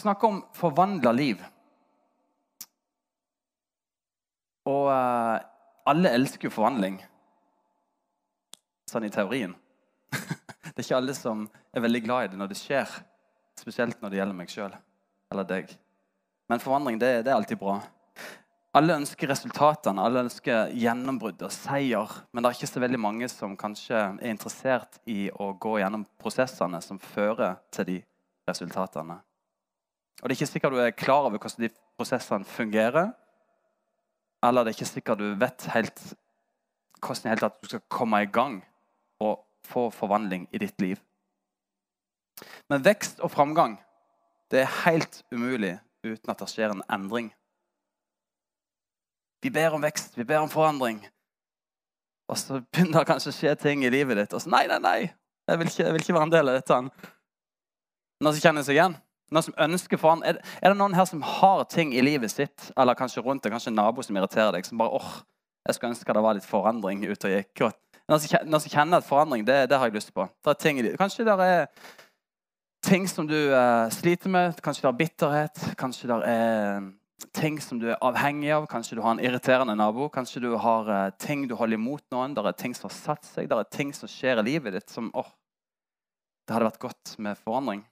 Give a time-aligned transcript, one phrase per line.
[0.00, 1.40] skal snakke om forvandla liv.
[4.70, 5.42] Og eh,
[5.92, 6.96] alle elsker jo forvandling.
[8.88, 9.52] Sånn i teorien.
[10.16, 11.44] det er ikke alle som
[11.76, 12.96] er veldig glad i det når det skjer.
[13.60, 14.72] Spesielt når det gjelder meg sjøl
[15.30, 15.76] eller deg.
[16.50, 17.76] Men forvandring det, det er alltid bra.
[18.74, 22.20] Alle ønsker resultatene, alle ønsker gjennombrudd og seier.
[22.32, 26.08] Men det er ikke så veldig mange som kanskje er interessert i å gå gjennom
[26.22, 28.04] prosessene som fører til de
[28.48, 29.20] resultatene.
[30.20, 33.12] Og Det er ikke sikkert du er klar over hvordan de prosessene fungerer.
[34.44, 36.02] Eller det er ikke sikkert du vet helt
[37.00, 38.60] hvordan helt at du skal komme i gang
[39.20, 41.00] og få forvandling i ditt liv.
[42.68, 43.78] Men vekst og framgang
[44.50, 47.30] det er helt umulig uten at det skjer en endring.
[49.40, 51.00] Vi ber om vekst, vi ber om forandring.
[52.28, 54.34] Og så begynner det kanskje å skje ting i livet ditt.
[54.36, 54.98] Og så nei, nei, nei,
[55.48, 56.80] jeg vil ikke, jeg vil ikke være en del av dette.
[58.20, 58.98] Som kjenner seg igjen?
[59.30, 62.70] Noen som ønsker for det, er det noen her som har ting i livet sitt,
[62.74, 65.12] eller kanskje rundt deg, kanskje en nabo som irriterer deg, som bare åh,
[65.68, 67.64] jeg skulle ønske det var litt forandring ute og gikk.
[68.10, 70.26] Noen som kjenner at forandring, det, det, har jeg lyst på.
[70.42, 70.80] Det ting.
[70.98, 71.68] Kanskje det er
[72.82, 74.58] ting som du uh, sliter med.
[74.64, 75.60] Kanskje det er bitterhet.
[75.78, 76.88] Kanskje det er
[77.36, 78.66] ting som du er avhengig av.
[78.72, 80.08] Kanskje du har en irriterende nabo.
[80.10, 82.34] Kanskje du har uh, ting du holder imot noen.
[82.34, 83.46] Det er ting som har satt seg.
[83.46, 85.30] Det er ting som skjer i livet ditt som åh,
[86.48, 87.84] det hadde vært godt med forandring.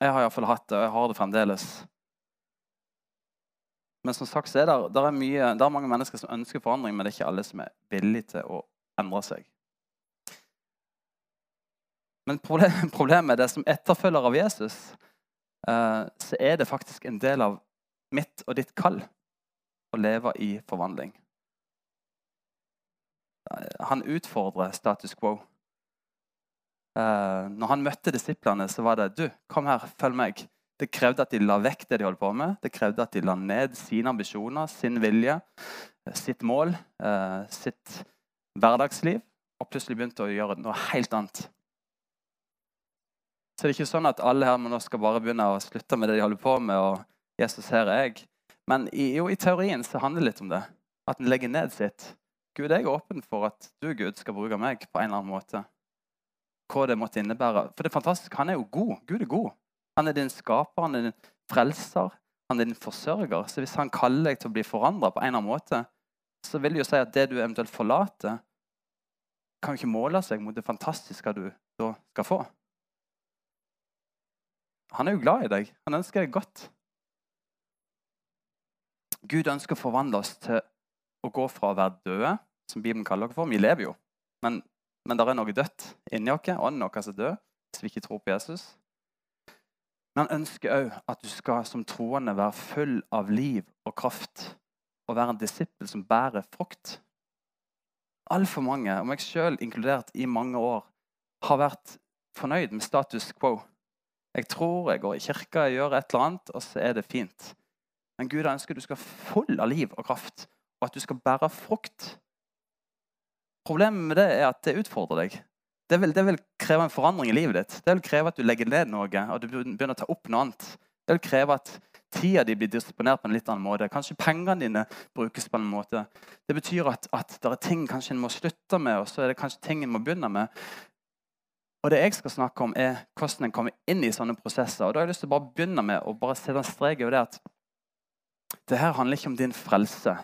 [0.00, 1.66] Jeg har iallfall hatt det, og jeg har det fremdeles.
[4.04, 6.62] Men som sagt så er det, det, er mye, det er mange mennesker som ønsker
[6.62, 8.60] forandring, men det er ikke alle som er villige til å
[9.00, 9.46] endre seg.
[12.26, 12.38] Men
[12.98, 14.78] problemet er det som etterfølger av Jesus
[15.68, 17.58] Eh, så er det faktisk en del av
[18.14, 19.00] mitt og ditt kall
[19.92, 21.10] å leve i forvandling.
[23.90, 25.36] Han utfordrer status quo.
[26.96, 30.44] Eh, når han møtte disiplene, så var det du, kom her, følg meg.
[30.80, 32.56] Det krevde at de la vekk det de holdt på med.
[32.64, 35.38] Det krevde at de la ned sine ambisjoner, sin vilje,
[36.16, 36.74] sitt mål,
[37.04, 38.00] eh, sitt
[38.56, 39.20] hverdagsliv,
[39.60, 41.46] og plutselig begynte å gjøre noe helt annet.
[43.56, 46.10] Så det er ikke sånn at alle her nå skal bare begynne å slutte med
[46.10, 46.76] det de holder på med.
[46.76, 47.04] og
[47.40, 48.26] Jesus her er jeg.
[48.68, 50.62] Men i, jo, i teorien så handler det litt om det.
[51.08, 52.12] At en legger ned sitt.
[52.56, 55.32] Gud, jeg er åpen for at du, Gud, skal bruke meg på en eller annen
[55.32, 55.64] måte.
[56.72, 57.68] Hva det måtte innebære.
[57.74, 58.34] For det er fantastisk.
[58.40, 58.96] Han er jo god.
[59.06, 59.50] Gud er god.
[59.96, 61.14] Han er din skaper, han er din
[61.50, 62.10] frelser,
[62.50, 63.46] han er din forsørger.
[63.48, 65.84] Så hvis han kaller deg til å bli forandra på en eller annen måte,
[66.46, 68.38] så vil det jo si at det du eventuelt forlater,
[69.64, 71.46] kan ikke måle seg mot det fantastiske du
[71.80, 72.38] da skal få.
[74.96, 75.72] Han er jo glad i deg.
[75.88, 76.68] Han ønsker deg godt.
[79.26, 80.60] Gud ønsker å forvandle oss til
[81.26, 82.36] å gå fra å være døde,
[82.70, 83.50] som Bibelen kaller dere for.
[83.50, 83.96] Vi lever jo,
[84.44, 84.60] men,
[85.06, 86.48] men det er noe dødt inni oss.
[86.56, 87.36] og noe som er død
[87.70, 88.76] hvis vi ikke tror på Jesus.
[90.14, 94.56] Men han ønsker òg at du skal som troende være full av liv og kraft
[95.06, 97.00] og være en disippel som bærer frukt.
[98.32, 100.82] Altfor mange, og meg sjøl inkludert i mange år,
[101.46, 101.98] har vært
[102.36, 103.60] fornøyd med status quo.
[104.34, 107.06] Jeg tror jeg går i kirka, jeg gjør et eller annet, og så er det
[107.06, 107.52] fint.
[108.18, 110.48] Men Gud ønsker at du skal være full av liv og kraft,
[110.80, 112.16] og at du skal bære frukt.
[113.66, 115.36] Problemet med det er at det utfordrer deg.
[115.90, 117.76] Det vil, det vil, kreve en forandring i livet ditt.
[117.86, 120.46] Det vil kreve at du legger ned noe og du begynner å ta opp noe
[120.46, 120.66] annet.
[121.06, 121.70] Det vil kreve at
[122.16, 123.86] tida di blir disponert på en litt annen måte.
[123.92, 124.82] Kanskje pengene dine
[125.14, 126.02] brukes på en måte.
[126.48, 129.30] Det betyr at, at det er ting kanskje en må slutte med, og så er
[129.30, 130.62] det kanskje ting en må begynne med.
[131.86, 134.88] Og det jeg skal snakke om, er hvordan en kommer inn i sånne prosesser.
[134.88, 137.04] Og da har jeg lyst til å bare begynne med å bare sette en strek
[137.04, 137.38] over det at
[138.66, 140.16] det her handler ikke om din frelse.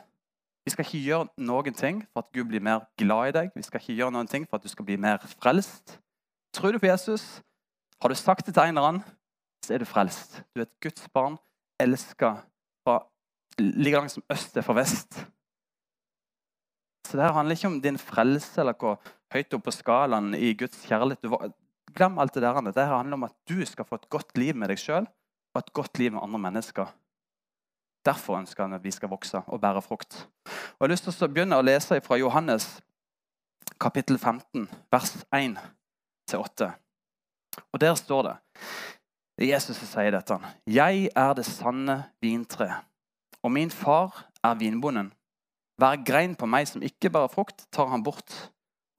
[0.63, 3.51] Vi skal ikke gjøre noen ting for at Gud blir mer glad i deg.
[3.57, 5.99] Vi skal ikke gjøre noen ting for at du skal bli mer frelst.
[6.55, 7.43] Tror du på Jesus?
[8.03, 9.05] Har du sagt det til en eller annen,
[9.65, 10.43] så er du frelst.
[10.55, 11.39] Du er et Guds barn,
[11.83, 12.37] elska
[12.83, 13.01] fra
[13.59, 15.19] like langt som øst er fra vest.
[17.07, 19.01] Så det her handler ikke om din frelse eller hvor
[19.35, 21.51] høyt opp på skalaen i Guds kjærlighet du var.
[21.93, 22.61] Glem alt det der.
[22.71, 25.05] Det her handler om at du skal få et godt liv med deg sjøl
[25.53, 26.93] og et godt liv med andre mennesker.
[28.05, 30.29] Derfor ønsker han at vi skal vokse og bære frukt.
[30.47, 32.81] Og Jeg har lyst til å begynne å lese fra Johannes
[33.81, 36.73] kapittel 15, vers 1-8.
[37.73, 38.37] Og Der står det
[39.43, 40.37] Jesus sier dette.
[40.67, 42.69] Jeg er det sanne vintre,
[43.43, 45.11] og min far er vinbonden.
[45.81, 48.31] Hver grein på meg som ikke bærer frukt, tar han bort.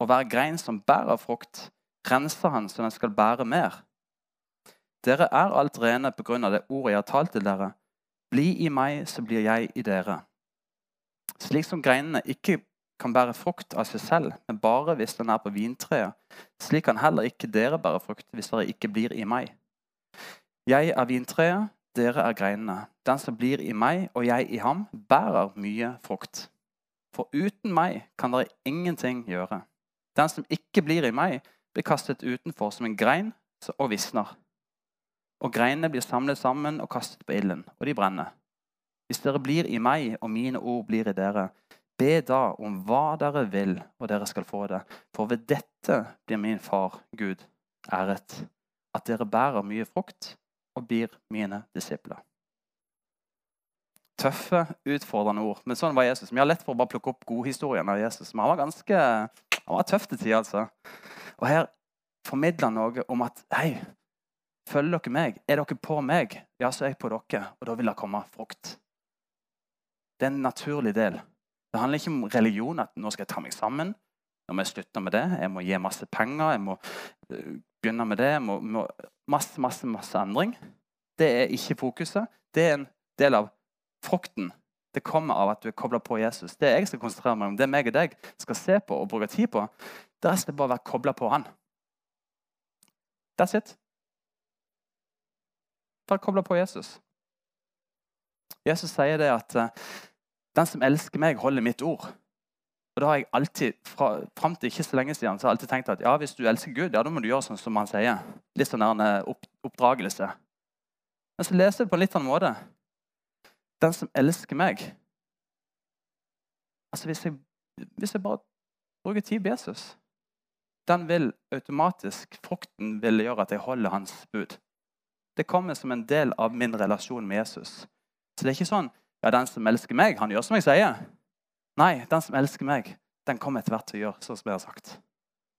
[0.01, 1.69] Og hver grein som bærer frukt,
[2.09, 3.83] renser han så den skal bære mer.
[5.05, 7.71] Dere er alt rene på grunn av det ordet jeg har talt til dere.
[8.33, 10.24] Bli i meg, så blir jeg i dere.
[11.38, 12.63] Slik som greinene ikke
[13.01, 16.15] kan bære frukt av seg selv, men bare hvis den er på vintreet,
[16.62, 19.51] slik kan heller ikke dere bære frukt hvis dere ikke blir i meg.
[20.65, 22.88] Jeg er vintreet, dere er greinene.
[23.06, 26.47] Den som blir i meg og jeg i ham, bærer mye frukt.
[27.13, 29.62] For uten meg kan dere ingenting gjøre.
[30.18, 31.44] Den som ikke blir i meg,
[31.74, 33.33] blir kastet utenfor som en grein
[33.77, 34.33] og visner.
[35.44, 38.31] Og greinene blir samlet sammen og kastet på ilden, og de brenner.
[39.07, 41.50] Hvis dere blir i meg, og mine ord blir i dere,
[42.00, 44.81] be da om hva dere vil, og dere skal få det.
[45.16, 47.44] For ved dette blir min far Gud
[47.92, 48.40] æret,
[48.95, 50.38] at dere bærer mye frukt
[50.78, 52.24] og blir mine disipler.
[54.18, 55.60] Tøffe, utfordrende ord.
[55.66, 56.31] Men sånn var Jesus.
[56.31, 58.31] Vi har lett for å bare plukke opp godhistorien av Jesus.
[58.31, 59.00] Men han var ganske
[59.63, 60.66] han var tøff til tider, altså.
[61.39, 61.68] Og her
[62.28, 63.78] formidler han noe om at hei,
[64.69, 65.42] følger dere meg?
[65.48, 66.38] Er dere på meg?
[66.60, 68.77] Ja, så er jeg på dere, og da vil det komme frukt.
[70.19, 71.19] Det er en naturlig del.
[71.74, 73.95] Det handler ikke om religion, at nå skal jeg ta meg sammen.
[74.48, 75.24] Nå må jeg slutte med det.
[75.42, 76.51] Jeg må gi masse penger.
[76.51, 76.77] Jeg må
[77.30, 78.31] øh, begynne med det.
[78.36, 78.88] Jeg må, må,
[79.27, 80.54] masse, masse, masse endring.
[81.19, 82.27] Det er ikke fokuset.
[82.54, 82.88] Det er en
[83.19, 83.50] del av
[84.06, 84.51] frukten.
[84.94, 86.56] Det kommer av at du er kobla på Jesus.
[86.56, 89.27] Det jeg skal konsentrere meg om, det meg og deg skal se på og bruke
[89.27, 89.65] tid på,
[90.21, 91.48] det er bare å være kobla på Han.
[93.39, 93.74] That's it.
[96.07, 97.00] Bare kobla på Jesus.
[98.67, 99.69] Jesus sier det at uh,
[100.55, 102.05] den som elsker meg, holder mitt ord.
[102.95, 105.57] Og da har jeg alltid, fra, Fram til ikke så lenge siden så har jeg
[105.57, 107.75] alltid tenkt at ja, hvis du elsker Gud, ja, da må du gjøre sånn som
[107.79, 108.21] han sier.
[108.55, 110.29] Litt sånn der eh, opp, oppdragelse.
[111.38, 112.51] Men så leser jeg det på en litt annen måte.
[113.81, 114.85] Den som elsker meg
[116.94, 117.33] Altså, hvis jeg,
[117.97, 118.38] hvis jeg bare
[119.01, 119.97] bruker tid på Jesus,
[120.88, 124.53] den vil automatisk Frukten vil gjøre at jeg holder hans bud.
[125.38, 127.88] Det kommer som en del av min relasjon med Jesus.
[128.38, 128.91] Så det er ikke sånn
[129.24, 130.97] ja, den som elsker meg, han gjør som jeg sier.
[131.80, 132.89] Nei, den som elsker meg,
[133.27, 134.97] den kommer etter hvert til å gjøre sånn som jeg har sagt.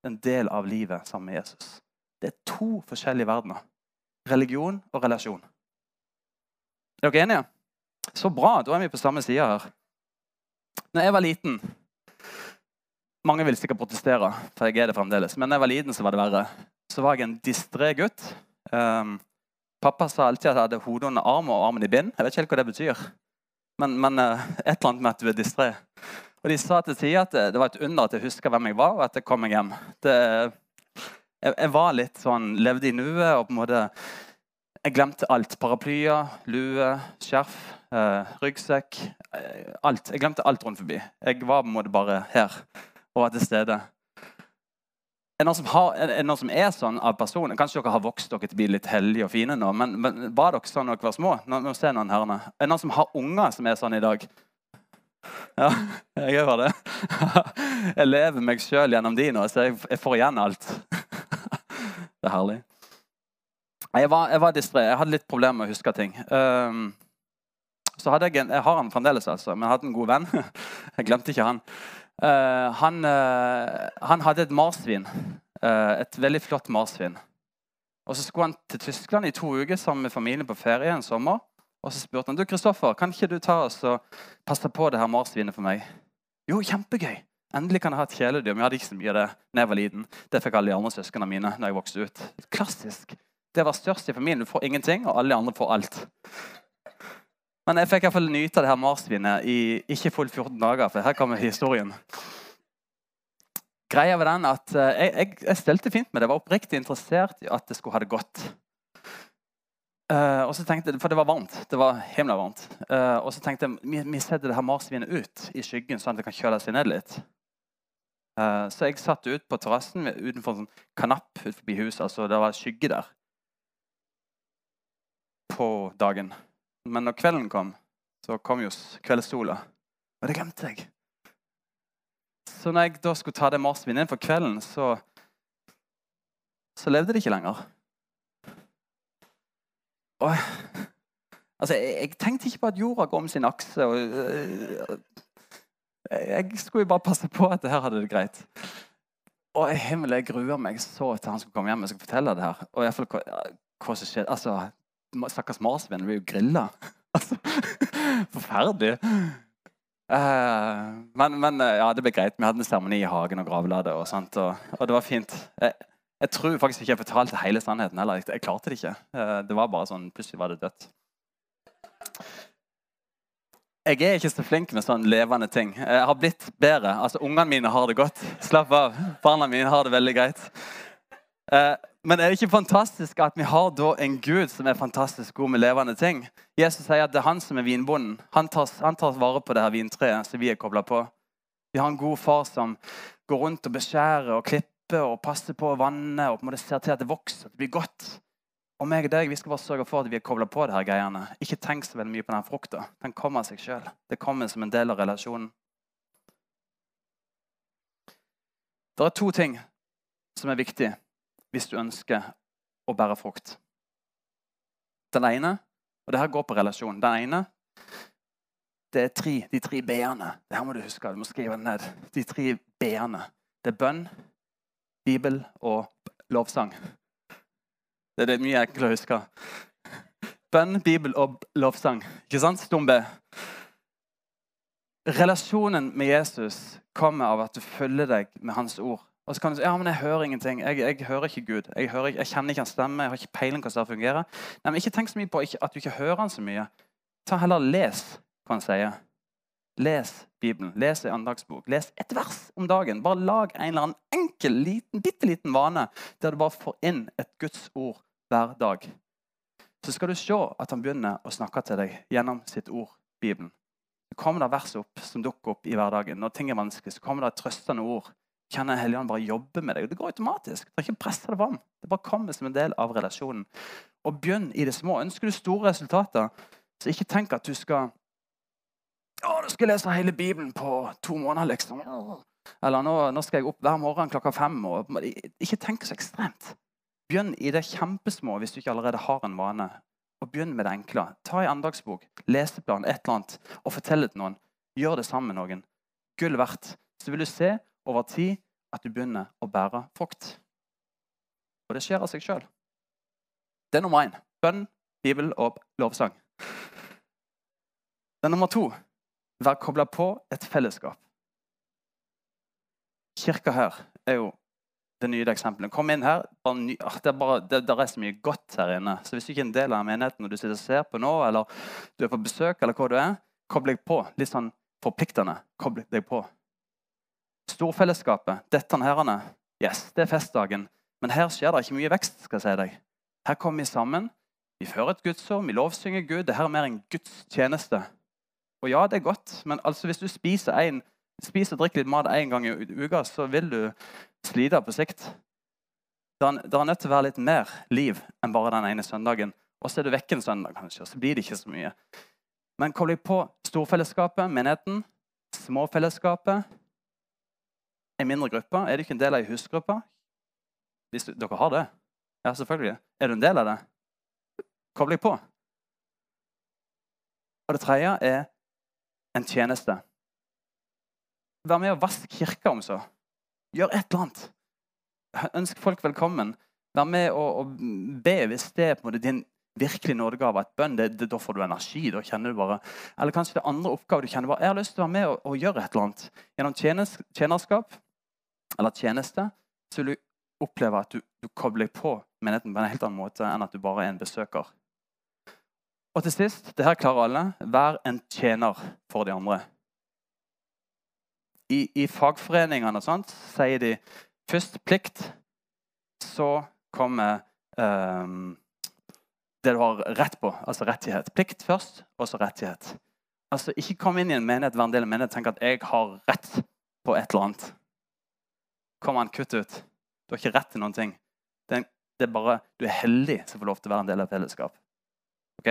[0.04, 1.78] En del av livet sammen med Jesus.
[2.20, 3.64] Det er to forskjellige verdener.
[4.28, 5.40] Religion og relasjon.
[7.00, 7.46] Er dere enige?
[8.12, 8.58] Så bra.
[8.64, 9.64] Da er vi på samme side her.
[10.94, 11.58] Når jeg var liten
[13.24, 15.38] Mange vil sikkert protestere, for jeg er det fremdeles.
[15.40, 16.42] Men da jeg var liten, så var det verre.
[16.92, 18.20] Så var jeg en distré gutt.
[18.68, 19.14] Um,
[19.84, 22.12] pappa sa alltid at jeg hadde hodet under armen og armen i bind.
[22.16, 23.06] Jeg vet ikke helt hva det betyr.
[23.82, 25.70] Men, men uh, et eller annet med at du er distré.
[26.44, 28.68] Og de sa til Tia at det, det, var et under at jeg huska hvem
[28.70, 29.72] jeg var, og at jeg kom meg hjem.
[30.04, 30.14] Det,
[31.40, 33.88] jeg, jeg, var litt sånn, levde i nuet og på en måte
[34.84, 35.56] Jeg glemte alt.
[35.56, 36.90] Paraplyer, lue,
[37.24, 37.54] skjerf,
[37.88, 38.98] eh, ryggsekk.
[39.32, 40.12] Uh, alt.
[40.12, 40.98] Jeg glemte alt rundt forbi.
[41.00, 42.52] Jeg var på en måte bare her
[43.14, 43.78] og var til stede.
[45.34, 47.56] Er noen har, er noen som er sånn av personer?
[47.58, 50.28] Kanskje dere har vokst dere til å bli litt hellige og fine nå, men, men
[50.36, 51.32] var dere sånn da dere var små?
[51.50, 52.36] Nå, nå ser noen herrene.
[52.54, 54.26] Er det noen som har unger som er sånn i dag?
[55.58, 55.72] Ja,
[56.22, 56.68] jeg gjør det.
[57.98, 60.62] Jeg lever meg sjøl gjennom de nå, så jeg, jeg, får igjen alt.
[62.24, 62.56] Det er herlig.
[63.94, 64.84] Jeg var, jeg var distré.
[64.86, 66.14] Jeg hadde litt problemer med å huske ting.
[66.30, 66.86] Um,
[68.00, 70.26] så hadde jeg en, jeg har han fremdeles, altså, men jeg hadde en god venn.
[70.96, 71.60] Jeg glemte ikke han.
[72.22, 75.06] Uh, han, uh, han, hadde et marsvin.
[75.62, 77.16] Uh, et veldig flott marsvin.
[78.06, 81.02] Og Så skulle han til Tyskland i to uker sammen med familien på ferie en
[81.02, 81.38] sommer.
[81.82, 84.00] Og Så spurte han du, Kristoffer, kan ikke du ta oss og
[84.46, 85.82] passe på det her marsvinet for meg.
[86.48, 87.16] Jo, kjempegøy!
[87.54, 88.52] Endelig kan jeg ha et kjæledyr.
[88.52, 90.06] Men jeg hadde ikke så mye av det da jeg var liten.
[90.32, 92.24] Det fikk alle de andre søsknene mine når jeg vokste ut.
[92.50, 93.14] Klassisk.
[93.54, 94.42] Det var størst i familien.
[94.42, 96.00] Du får ingenting, og alle de andre får alt.
[97.64, 99.58] Men jeg fikk i hvert fall nyte av det her marsvinet i
[99.94, 100.90] ikke fullt 14 dager.
[100.92, 101.94] For her kommer historien.
[103.94, 106.26] Greia var den at eh, jeg, jeg, jeg stelte fint med det.
[106.26, 108.42] Jeg var oppriktig interessert i at det skulle ha det godt.
[110.12, 111.54] Uh, og så tenkte For det var varmt.
[111.70, 112.66] Det var himla varmt.
[112.90, 116.12] Uh, og så tenkte jeg vi, vi setter det her marsvinet ut i skyggen, sånn
[116.12, 117.16] at det kan kjøle seg ned litt.
[118.36, 122.02] Uh, så jeg satt ut på terrassen utenfor en sånn kanapp utenfor huset.
[122.04, 123.08] altså Det var skygge der
[125.54, 126.34] på dagen.
[126.88, 127.74] Men når kvelden kom,
[128.26, 128.70] så kom jo
[129.04, 129.56] kveldssola.
[130.22, 130.88] Og det glemte jeg.
[132.48, 134.94] Så når jeg da skulle ta det marsvinet inn for kvelden, så,
[136.78, 137.64] så levde det ikke lenger.
[140.24, 140.36] Og,
[141.58, 143.84] altså, jeg, jeg, tenkte ikke på at jorda går om sin akse.
[143.84, 143.96] Og,
[146.10, 148.44] jeg, jeg skulle jo bare passe på at det her hadde det greit.
[149.54, 152.64] Og himmel, jeg gruer meg så til han skulle komme hjem og fortelle det her.
[152.72, 153.20] Og i hvert fall, hva,
[153.84, 154.30] hva som skjedde.
[154.30, 154.56] Altså,
[155.32, 156.68] Stakkars marsvin blir jo grilla.
[157.14, 157.36] Altså,
[158.34, 158.96] forferdelig.
[160.10, 162.34] Uh, men, men uh, ja, det ble greit.
[162.34, 163.92] Vi hadde en seremoni i hagen og gravlade.
[163.94, 165.30] og, sånt, og, og, det var fint.
[165.62, 165.76] Jeg,
[166.20, 168.18] jeg, tror faktisk ikke jeg fortalte hele sannheten heller.
[168.18, 168.96] Jeg, jeg klarte det ikke.
[169.14, 170.88] Uh, det var bare sånn, Plutselig var det dødt.
[173.84, 175.74] Jeg er ikke så flink med sånn levende ting.
[175.78, 176.98] Jeg har blitt bedre.
[177.04, 178.26] Altså, Ungene mine har det godt.
[178.42, 178.98] Slapp av.
[179.22, 180.46] Barna mine har det veldig greit.
[182.04, 185.54] Men er det ikke fantastisk at vi har da en Gud som er fantastisk god
[185.54, 186.18] med levende ting?
[186.60, 188.18] Jesus sier at det er han som er vinbonden.
[188.36, 191.00] Han tar, han tar vare på det her vintreet som vi er kobla på.
[191.72, 192.74] Vi har en god far som
[193.24, 196.82] går rundt og beskjærer og klipper og passer på vannet og på en måte ser
[196.84, 198.08] til at det vokser, at det blir godt.
[198.84, 200.74] Og meg og deg, Vi skal bare sørge for at vi er kobla på det
[200.76, 201.22] her greiene.
[201.40, 202.84] Ikke tenk så veldig mye på den frukta.
[203.00, 203.88] Den kommer av seg sjøl.
[204.10, 205.48] Det kommer som en del av relasjonen.
[208.92, 209.56] Det er to ting
[210.36, 210.92] som er viktige
[211.54, 212.32] hvis du ønsker
[212.90, 213.54] å bære frukt.
[215.14, 215.56] Den ene,
[216.04, 217.44] og det her går på relasjon Den ene
[218.94, 220.28] det er tre, de tre b-ene.
[220.46, 221.10] Det her må du huske.
[221.10, 221.82] Du må skrive det ned.
[222.14, 223.24] De tre b-ene.
[223.64, 224.04] Det er bønn,
[225.06, 225.88] bibel og
[226.30, 226.70] lovsang.
[228.14, 229.18] Det er det mye enklere å huske.
[230.54, 232.04] Bønn, bibel og lovsang.
[232.28, 232.62] Ikke sant?
[232.62, 233.00] Stumbe?
[235.10, 239.02] Relasjonen med Jesus kommer av at du følger deg med hans ord.
[239.26, 240.60] Og så kan du si ja, men jeg hører ingenting.
[240.60, 241.70] Jeg, jeg hører ikke Gud.
[241.76, 243.02] Jeg, hører, jeg, kjenner ikke hans stemme.
[243.02, 244.22] Jeg har ikke peiling hvordan det fungerer.
[244.64, 246.66] Nei, men Ikke tenk så mye på at du ikke hører han så mye.
[247.26, 248.02] Ta heller Les
[248.44, 248.98] hva han sier.
[249.80, 250.72] Les Bibelen.
[250.76, 251.64] Les en andagsbok.
[251.68, 253.00] Les et vers om dagen.
[253.02, 255.86] Bare lag en eller annen enkel, liten, bitte liten vane
[256.22, 258.84] der du bare får inn et Guds ord hver dag.
[259.84, 263.50] Så skal du se at han begynner å snakke til deg gjennom sitt ord, Bibelen.
[264.12, 266.20] Så kommer det vers opp som dukker opp i hverdagen.
[266.20, 268.12] Når ting er vanskelig, så kommer det et trøstende ord
[268.52, 269.88] kan Helligånd bare jobbe med deg.
[269.90, 270.68] Det går automatisk.
[270.68, 271.58] Du ikke presse det fram.
[271.82, 273.44] Det bare kommer som en del av relasjonen.
[274.04, 275.00] Og begynn i det små.
[275.00, 276.28] Ønsker du store resultater,
[276.82, 277.90] så ikke tenk at du skal
[279.24, 281.80] å, du skal lese hele Bibelen på to måneder, liksom.
[282.64, 284.58] Eller nå, nå skal jeg opp hver morgen klokka fem.
[284.68, 284.90] Og,
[285.40, 286.52] ikke tenk så ekstremt.
[287.08, 289.68] Begynn i det kjempesmå hvis du ikke allerede har en vane.
[290.22, 291.06] Og begynn med det enkle.
[291.26, 294.36] Ta en andagsbok, leseplan, et eller annet, og fortell det til noen.
[294.78, 295.64] Gjør det sammen med noen.
[296.20, 296.74] Gull verdt.
[297.02, 297.54] Så vil du se
[297.86, 298.36] over tid
[298.74, 300.34] at du begynner å bære frukt.
[301.68, 302.42] Og det skjer av seg sjøl.
[303.72, 304.14] Det er nummer én.
[304.42, 304.66] Bønn,
[305.04, 306.12] bibel og lovsang.
[306.38, 308.68] Det er nummer to
[309.44, 310.98] vær kobla på et fellesskap.
[313.18, 313.76] Kirka her
[314.06, 314.30] er jo
[315.02, 315.72] det nye eksempelet.
[315.72, 316.24] Kom inn her.
[316.44, 318.96] Det, er bare, det, det, er så mye godt her inne.
[319.04, 321.00] Så hvis du ikke er en del av menigheten når du sitter og ser på
[321.02, 321.50] nå, eller
[321.98, 323.18] du er på besøk, eller hva du er,
[323.50, 324.00] kobl deg på.
[324.20, 324.50] Litt sånn
[324.84, 325.36] forpliktende.
[325.60, 326.22] Kobl deg på.
[327.50, 329.18] Storfellesskapet, dette herrene,
[329.62, 330.68] yes, det er festdagen.
[331.02, 332.22] Men her skjer det ikke mye vekst.
[332.24, 332.76] skal jeg si deg.
[333.28, 334.08] Her kommer vi sammen,
[334.60, 336.22] vi fører et gudsord, vi lovsynger Gud.
[336.24, 337.82] Dette er mer en gudstjeneste.
[338.62, 340.80] Og ja, det er godt, men altså hvis du spiser, en,
[341.22, 343.58] spiser og drikker litt mat én gang i uka, så vil du
[344.24, 345.04] slite på sikt.
[346.20, 349.34] Det er, nødt til å være litt mer liv enn bare den ene søndagen.
[349.60, 351.74] Og så er du vekk en søndag, kanskje, og så blir det ikke så mye.
[352.62, 354.80] Men koble på storfellesskapet, menigheten,
[355.36, 356.48] småfellesskapet,
[357.98, 358.64] en mindre gruppe?
[358.68, 359.78] Er du ikke en del av ei husgruppe?
[360.94, 361.64] Hvis du, dere har det?
[362.24, 362.76] Ja, selvfølgelig.
[363.00, 363.56] Er du en del av det?
[364.74, 365.12] Koble deg på.
[367.44, 368.22] Og det tredje er
[369.14, 369.76] en tjeneste.
[371.44, 372.78] Vær med å vaske kirka, om så.
[373.54, 374.24] Gjør et eller annet.
[375.42, 376.32] Ønsk folk velkommen.
[376.74, 377.58] Vær med å, og
[378.04, 379.20] be hvis det er på en måte din
[379.60, 380.42] virkelig nådegave.
[380.42, 381.90] Et bønn, det, det, Da får du energi.
[381.90, 382.58] da kjenner du bare,
[382.98, 384.96] Eller kanskje det er andre oppgaver du kjenner bare, jeg har lyst til å være
[384.96, 386.10] med og, og gjøre et eller annet.
[386.38, 386.56] Gjennom
[387.14, 387.78] tjenerskap
[388.58, 389.28] eller tjeneste,
[389.72, 393.26] så vil du oppleve at du, du kobler på menigheten på en helt annen måte
[393.26, 394.48] enn at du bare er en besøker.
[395.94, 398.58] Og til sist, det her klarer alle, vær en tjener
[398.90, 399.40] for de andre.
[401.52, 403.76] I, i fagforeningene og sånt sier de
[404.30, 405.04] først plikt,
[406.02, 406.42] så
[406.74, 407.22] kommer
[407.60, 408.34] um,
[409.44, 411.12] det du har rett på, altså rettighet.
[411.14, 412.74] Plikt først, og så rettighet.
[413.30, 415.60] Altså, Ikke kom inn i en menighet, være en del av menighet, tenk at jeg
[415.62, 416.30] har rett
[416.84, 417.46] på et eller annet.
[418.84, 419.60] Kom an, kutt ut.
[420.04, 420.92] Du har ikke rett til noen ting.
[421.48, 424.10] Det er, bare, Du er heldig som får lov til å være en del av
[424.10, 424.56] fellesskap.
[425.40, 425.50] Ok?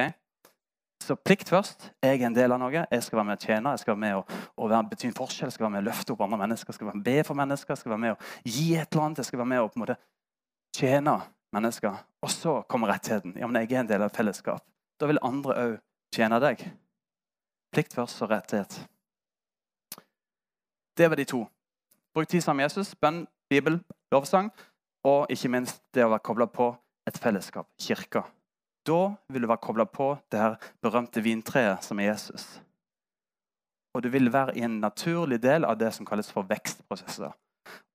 [1.04, 1.90] Så plikt først.
[2.04, 2.84] Jeg er en del av noe.
[2.84, 3.72] Jeg skal være med å tjene.
[3.74, 5.50] Jeg skal være med å, å være, bety en forskjell.
[5.50, 6.72] Jeg skal være med å løfte opp andre mennesker.
[6.72, 7.74] Jeg skal være med å be for mennesker.
[7.74, 9.24] Jeg skal være med å gi et eller annet.
[9.24, 9.98] Jeg skal være med å på en måte
[10.78, 11.16] tjene
[11.58, 11.98] mennesker.
[12.24, 13.36] Og så kommer rettigheten.
[13.40, 14.64] Ja, men jeg er en del av fellesskap.
[15.00, 15.76] Da vil andre òg
[16.16, 16.64] tjene deg.
[17.74, 18.78] Plikt først og rettighet.
[20.94, 21.44] Det var de to.
[22.14, 23.80] Bruk tid sammen med Jesus, bønn, bibel,
[24.14, 24.52] lovsang
[25.04, 26.70] og ikke minst det å være kobla på
[27.10, 28.24] et fellesskap, kirka.
[28.88, 32.46] Da vil du være kobla på det her berømte vintreet som er Jesus.
[33.94, 37.34] Og du vil være i en naturlig del av det som kalles for vekstprosesser.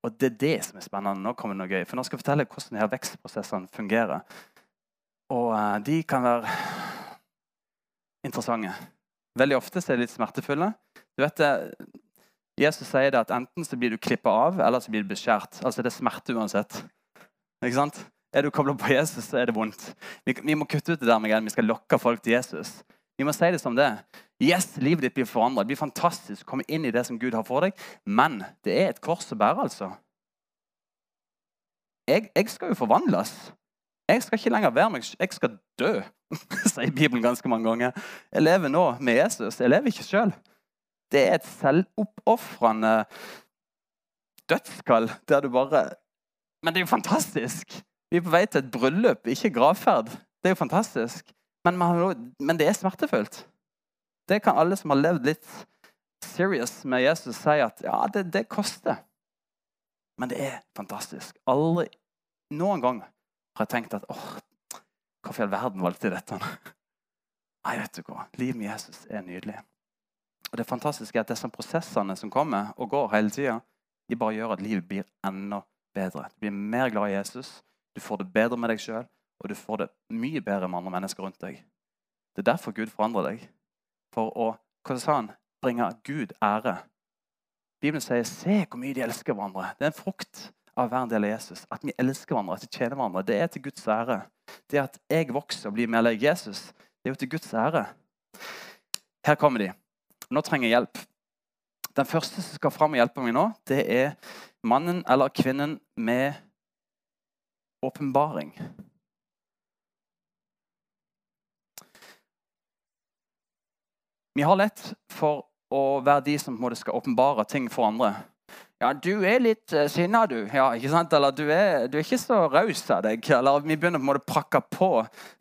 [0.03, 1.21] Og det er det som er spennende.
[1.23, 1.85] Nå kommer det noe gøy.
[1.87, 4.23] For nå skal jeg fortelle hvordan de her vekstprosessene fungerer.
[5.35, 6.53] Og uh, de kan være
[8.25, 8.71] interessante.
[9.39, 10.71] Veldig ofte er de litt smertefulle.
[11.15, 11.51] Du vet det,
[12.59, 15.61] Jesus sier det at enten så blir du klippa av, eller så blir du beskjært.
[15.63, 16.81] Altså Det er smerte uansett.
[17.63, 17.99] Ikke sant?
[18.35, 19.81] Er du kobla på Jesus, så er det vondt.
[20.27, 22.81] Vi, vi må kutte ut det der med at vi skal lokke folk til Jesus.
[23.17, 23.89] Vi må si det som det.
[24.39, 25.65] Yes, livet ditt blir forandret.
[25.65, 27.73] Det blir fantastisk å komme inn i det som Gud har for deg.
[28.05, 29.89] Men det er et kors å bære, altså.
[32.07, 33.33] Jeg, jeg skal jo forvandles.
[34.09, 35.91] Jeg skal ikke lenger være meg Jeg skal dø,
[36.71, 38.07] sier Bibelen ganske mange ganger.
[38.31, 39.59] Jeg lever nå med Jesus.
[39.59, 40.33] Jeg lever ikke sjøl.
[41.11, 42.93] Det er et selvoppofrende
[44.49, 45.89] dødskall der du bare
[46.63, 47.81] Men det er jo fantastisk!
[48.11, 50.09] Vi er på vei til et bryllup, ikke gravferd.
[50.09, 51.31] Det er jo fantastisk.
[51.63, 51.77] Men,
[52.39, 53.43] men det er smertefullt.
[54.29, 55.45] Det kan alle som har levd litt
[56.25, 59.03] serious med Jesus, si at ja, det, det koster.
[60.19, 61.37] Men det er fantastisk.
[61.47, 61.87] Aldri
[62.57, 64.27] noen gang har jeg tenkt at åh,
[65.23, 66.39] hvorfor i all verden valgte jeg dette?
[67.67, 68.25] Nei, vet du hva.
[68.41, 69.59] Livet med Jesus er nydelig.
[70.51, 73.59] Og Det fantastiske er at disse prosessene som kommer og går hele tida,
[74.09, 75.61] de bare gjør at livet blir enda
[75.93, 76.25] bedre.
[76.33, 77.63] Du blir mer glad i Jesus,
[77.95, 79.05] du får det bedre med deg sjøl,
[79.39, 81.61] og du får det mye bedre med andre mennesker rundt deg.
[82.35, 83.49] Det er derfor Gud forandrer deg.
[84.13, 84.55] For å
[84.87, 85.31] hva sa han?
[85.61, 86.77] bringe Gud ære.
[87.81, 89.75] Bibelen sier 'se hvor mye de elsker hverandre'.
[89.79, 91.65] Det er en frukt av hver del av Jesus.
[91.71, 93.25] At vi elsker hverandre, at vi tjener hverandre.
[93.27, 94.21] Det er til Guds ære.
[94.71, 97.85] Det at jeg vokser og blir mer lik Jesus, det er jo til Guds ære.
[99.25, 99.73] Her kommer de.
[100.29, 100.99] Nå trenger jeg hjelp.
[101.97, 104.11] Den første som skal fram og hjelpe meg nå, det er
[104.63, 106.37] mannen eller kvinnen med
[107.83, 108.53] åpenbaring.
[114.37, 118.13] Vi har lett for å være de som skal åpenbare ting for andre.
[118.79, 120.37] Ja, du er litt uh, sinna, du.
[120.55, 121.11] Ja, ikke sant?
[121.11, 123.25] Eller du er, du er ikke så raus av deg.
[123.35, 124.87] Eller vi begynner på en måte å prakke på